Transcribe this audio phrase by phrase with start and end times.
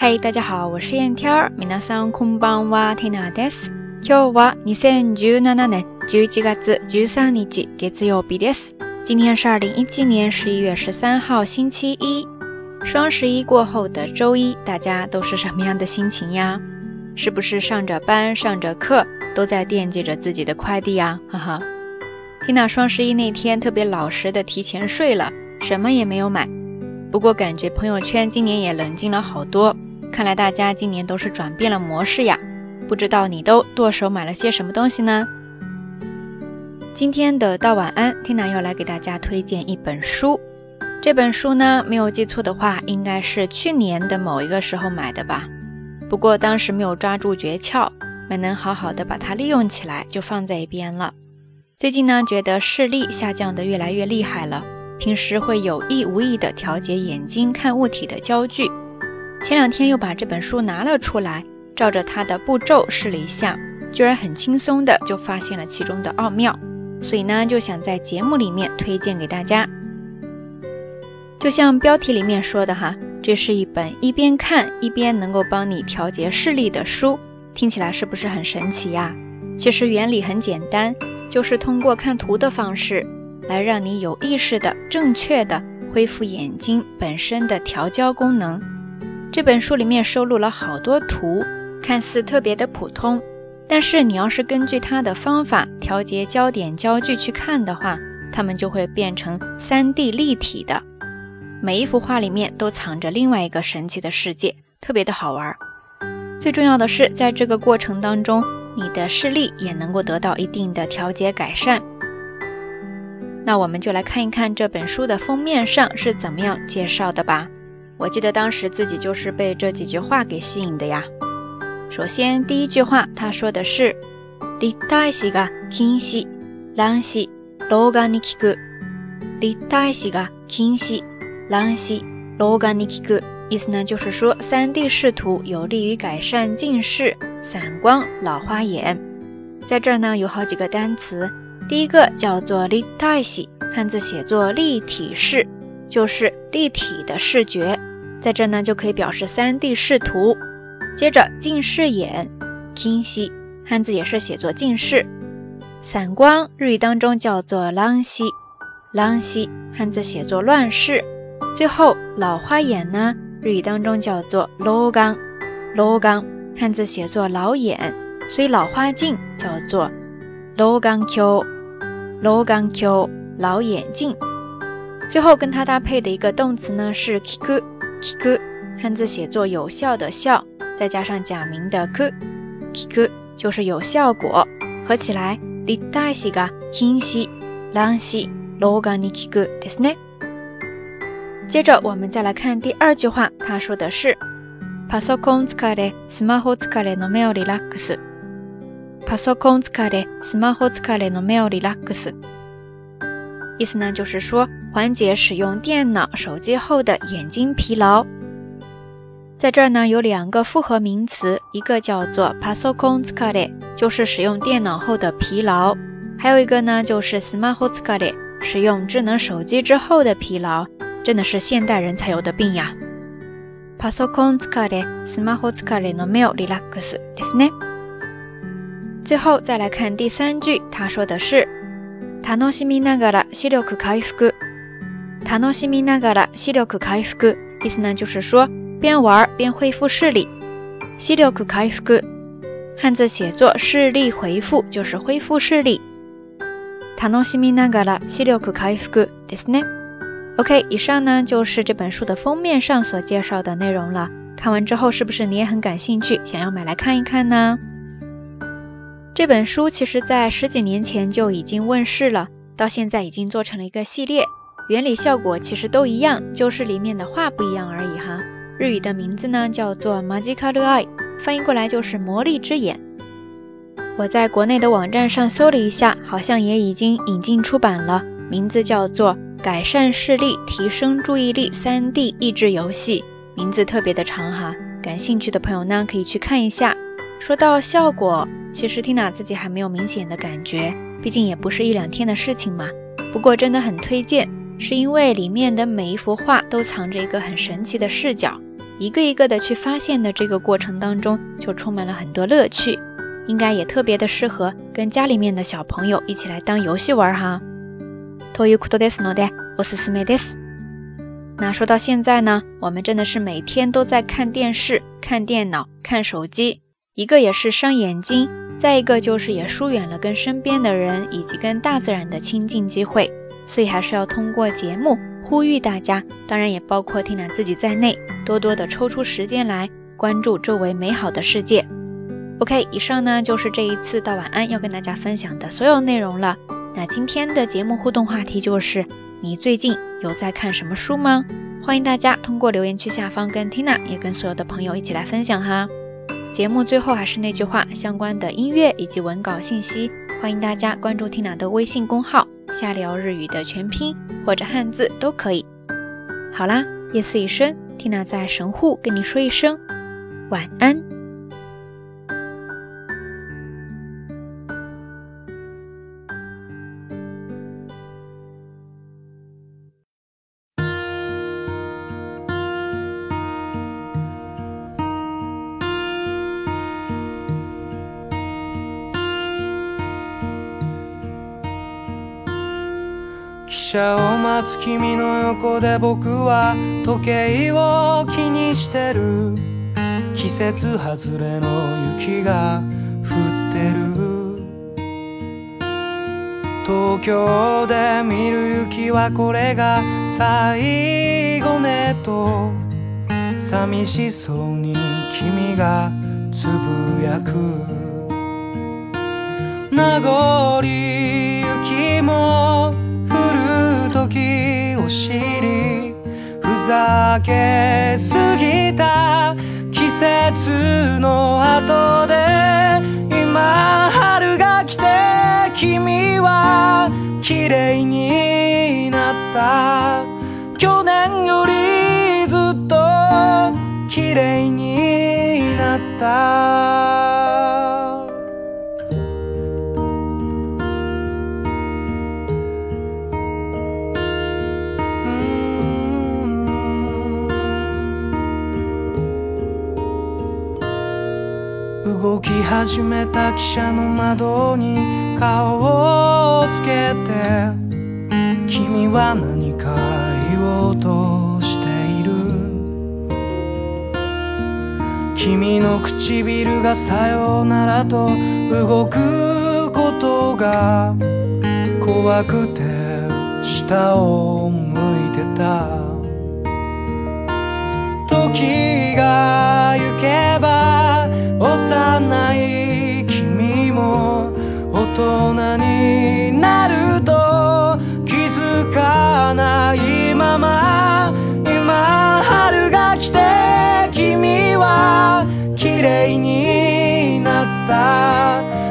[0.00, 1.50] 嗨，大家好，我是燕天儿。
[1.58, 3.68] 皆さんこんばんはテ i n a です。
[4.00, 6.56] 今日は二千十七年十一月
[6.88, 8.70] 十三日、月曜日です。
[9.04, 12.24] 今天是二零一七年十一月十三号星期一，
[12.84, 16.60] 双十一过后的周一，大家都是什么样的心情呀？
[17.16, 19.04] 是不是上着班、上着课，
[19.34, 21.18] 都在惦记着自己的快递呀？
[21.28, 21.58] 哈哈。
[22.46, 25.28] t 娜双十一那天特别老实的提前睡了，
[25.60, 26.48] 什么也没有买。
[27.10, 29.76] 不过感觉朋友圈今年也冷静了好多。
[30.12, 32.38] 看来大家今年都是转变了模式呀，
[32.88, 35.26] 不知道你都剁手买了些什么东西呢？
[36.94, 40.40] 今天的到晚安，Tina 又来给大家推荐一本书。
[41.00, 45.46] 这本书呢，没有记错的话，应该是去年的某一个时候买的吧。
[46.10, 47.88] 不过当时没有抓住诀窍，
[48.28, 51.14] 没能好好的把它利用起来，就放在一边了。
[51.78, 54.64] 最近呢，觉得视力下降的越来越厉害了，
[54.98, 58.68] 平时会有意无意的调节眼睛看物体的焦距。
[59.44, 61.42] 前两天又把这本书拿了出来，
[61.74, 63.58] 照着它的步骤试了一下，
[63.92, 66.58] 居然很轻松的就发现了其中的奥妙。
[67.00, 69.66] 所以呢，就想在节目里面推荐给大家。
[71.40, 77.18] 就像标题里面说的哈，这是一本一边看一边能够帮你调节视力的书，
[77.54, 79.14] 听起来是不是很神奇呀？
[79.56, 80.92] 其实原理很简单，
[81.30, 83.06] 就是通过看图的方式，
[83.48, 85.62] 来让你有意识的、正确的
[85.94, 88.77] 恢复眼睛本身的调焦功能。
[89.30, 91.44] 这本书里面收录了好多图，
[91.82, 93.20] 看似特别的普通，
[93.68, 97.98] 但是你要是根据它的方法调节焦点、焦距去看的话，
[98.32, 100.82] 它们就会变成三 D 立体的。
[101.60, 105.54] 每一幅画里面都藏着另外一个神奇的世界，特别的好玩。
[106.40, 108.42] 最重要的是，在这个过程当中，
[108.76, 111.82] 你的视力也能够得到一定的调节改善。
[113.44, 117.48] 那我们就来看一看这本书的封面上是怎么样介绍的吧。
[117.98, 121.04] 我记得当时自己就是被这几句话给吸引的呀。
[121.90, 123.94] 首先，第一句话他说的是
[124.60, 126.24] 立体視が禁止、
[126.76, 127.28] 乱視、
[127.68, 128.56] 老眼に効く。
[129.40, 131.02] 立体視が禁止、
[131.48, 132.00] 乱視、
[132.38, 138.96] 老眼に効く，意思呢就是说，3D 视图有利于改善近视、散光、老花眼。
[139.66, 141.28] 在这儿呢，有好几个单词，
[141.68, 145.44] 第一个叫做立体視，汉字写作立体视，
[145.88, 147.78] 就是立体的视觉。
[148.20, 150.36] 在这呢，就可以表示三 D 视图。
[150.96, 152.28] 接着，近视眼、
[152.74, 153.30] 清晰，
[153.64, 155.06] 汉字也是写作近视。
[155.80, 158.24] 散光，日语当中叫做ラ西，
[158.92, 161.02] シ，西汉字写作乱视。
[161.56, 165.16] 最后，老花眼呢，日语当中叫做ロング，
[165.76, 166.24] ロング，
[166.58, 167.94] 汉字写作老眼，
[168.28, 169.84] 所以老花镜叫做
[170.56, 171.44] o ング Q，
[172.22, 174.14] ロング Q，老眼镜。
[175.08, 177.62] 最后跟它搭配的一个动词呢是 kiku。
[178.00, 178.38] Kiku，
[178.80, 180.44] 汉字写作有效的效，
[180.76, 184.46] 再加上假名的 ku，Kiku 就是有效果。
[184.86, 187.28] 合起来，立体イが、金西、
[187.74, 189.96] 乱ン老ロに聞 Kiku ですね。
[191.48, 194.16] 接着我们再来看第二句话，他说的是
[194.88, 197.98] パソコン疲れ、スマホ疲れの目をリラックス。
[199.06, 202.14] パソコン疲れ、スマホ疲れの目をリラックス。
[203.58, 208.06] 意思呢，就是说缓解使用电脑、手机后的眼睛疲劳。
[209.36, 215.72] 在这儿呢，有两个复合名词，一个叫做 p a s o k o n s k a r e 就是使用电脑后的疲劳；
[216.18, 220.64] 还有一个呢，就是 s m a h t h k o k a r l e 使用智能手机之后的疲劳。
[221.04, 222.74] 真的是现代人才有的病呀
[223.78, 227.50] p a s o 疲 konzkarle smahoz k n a r l e no relax，对不对？
[229.04, 231.48] 最后再来看第三句，他说的是。
[232.22, 234.34] 楽しみながら視力回復。
[235.28, 238.48] 楽しみながら視力回復，意思呢就是说
[238.80, 240.28] 边玩边恢复视力。
[240.98, 242.02] 視力回復，
[242.78, 245.80] 汉字写作视力回复，就是恢复视力。
[246.96, 249.64] 楽しみながら視力回復，ですね。
[250.36, 254.08] OK，以上呢就是这本书的封面上所介绍的内容了。
[254.36, 257.58] 看完之后，是不是你也很感兴趣，想要买来看一看呢？
[259.18, 264.22] 这本书其实在十几年前就已经问世了，到现在已经做成了一个系列，
[264.70, 268.16] 原理、效果其实都一样，就是里面的画不一样而已哈。
[268.60, 270.86] 日语的名字呢叫做 Magic Eye，
[271.18, 272.78] 翻译过来就是魔力之眼。
[273.98, 278.00] 我在国内的网站上搜了一下，好像也已经引进出版了，
[278.30, 283.00] 名字叫做《改善视力、提升注意力 3D 益智游戏》，
[283.36, 284.54] 名字特别的长哈。
[284.80, 286.72] 感兴趣的朋友呢可以去看一下。
[287.20, 290.72] 说到效果，其实 Tina 自己还没有明显的感觉，
[291.02, 292.66] 毕竟也不是一两天的事情嘛。
[293.12, 294.28] 不过真的很推荐，
[294.58, 298.40] 是因为里面的每一幅画都藏着一个很神奇的视角，
[298.78, 302.78] 一个一个的去发现的这个过程当中，就充满了很多乐趣，
[303.26, 307.40] 应该也特别的适合跟家里面的小朋友一起来当游戏玩哈。
[308.32, 310.36] トヨクドですので、我是スメです。
[311.36, 316.60] 那说到现在呢，我们真的是每天都在看电视、看电脑、看手机。
[316.98, 318.28] 一个也是伤眼睛，
[318.58, 323.08] 再一个就是也疏远了跟身边的人以及跟大自然的亲近机会，
[323.46, 327.96] 所以还是要通过节目呼吁大家，当然也包括 Tina 自己在内，
[328.26, 331.64] 多多的抽出时间来关注周围美好的世界。
[332.40, 336.36] OK，以上呢就是这一次到晚安要跟大家分享的所有内容了。
[336.74, 338.84] 那今天的节目互动话题就是
[339.22, 339.72] 你最近
[340.02, 341.24] 有在看什么书吗？
[341.64, 345.68] 欢迎大家通过留言区下方跟 Tina 也跟所有的朋友一起来分享哈。
[346.38, 349.90] 节目最后还是那句话，相关的音乐以及文稿信息，
[350.22, 352.24] 欢迎大家关注缇娜的微信公号
[352.54, 353.92] “下聊日语”的全拼
[354.24, 355.44] 或者汉字都可以。
[356.32, 359.58] 好啦，夜色已深，缇娜在神户跟你说一声
[360.30, 360.77] 晚安。
[383.70, 386.54] 車を待つ君の横で僕は
[386.86, 389.34] 時計を気にしてる
[390.14, 391.48] 季節外れの
[392.00, 392.62] 雪が
[393.02, 393.08] 降っ
[393.52, 393.84] てる
[396.64, 399.82] 東京で見る雪はこれが
[400.16, 402.50] 最後ねと
[403.38, 404.74] 寂しそうに
[405.18, 405.92] 君が
[406.32, 407.34] つぶやく
[409.70, 410.62] 名残
[416.68, 419.34] ざけすぎた
[419.72, 424.82] 季節の後で今春が来て
[425.56, 426.90] 君は
[427.24, 430.04] 綺麗になった
[430.58, 432.76] 去年よりずっと
[433.90, 437.07] 綺麗になった
[452.42, 454.76] 始めた汽車の窓に
[455.18, 455.60] 顔
[456.40, 457.50] をつけて
[458.46, 459.74] 君は何か
[460.30, 462.10] 言おうとしている
[465.16, 468.08] 君の唇がさよならと
[468.50, 470.94] 動くことが
[471.84, 472.62] 怖くて
[473.42, 475.66] 下を向いてた
[478.08, 479.56] 時が
[495.56, 498.67] 綺麗になった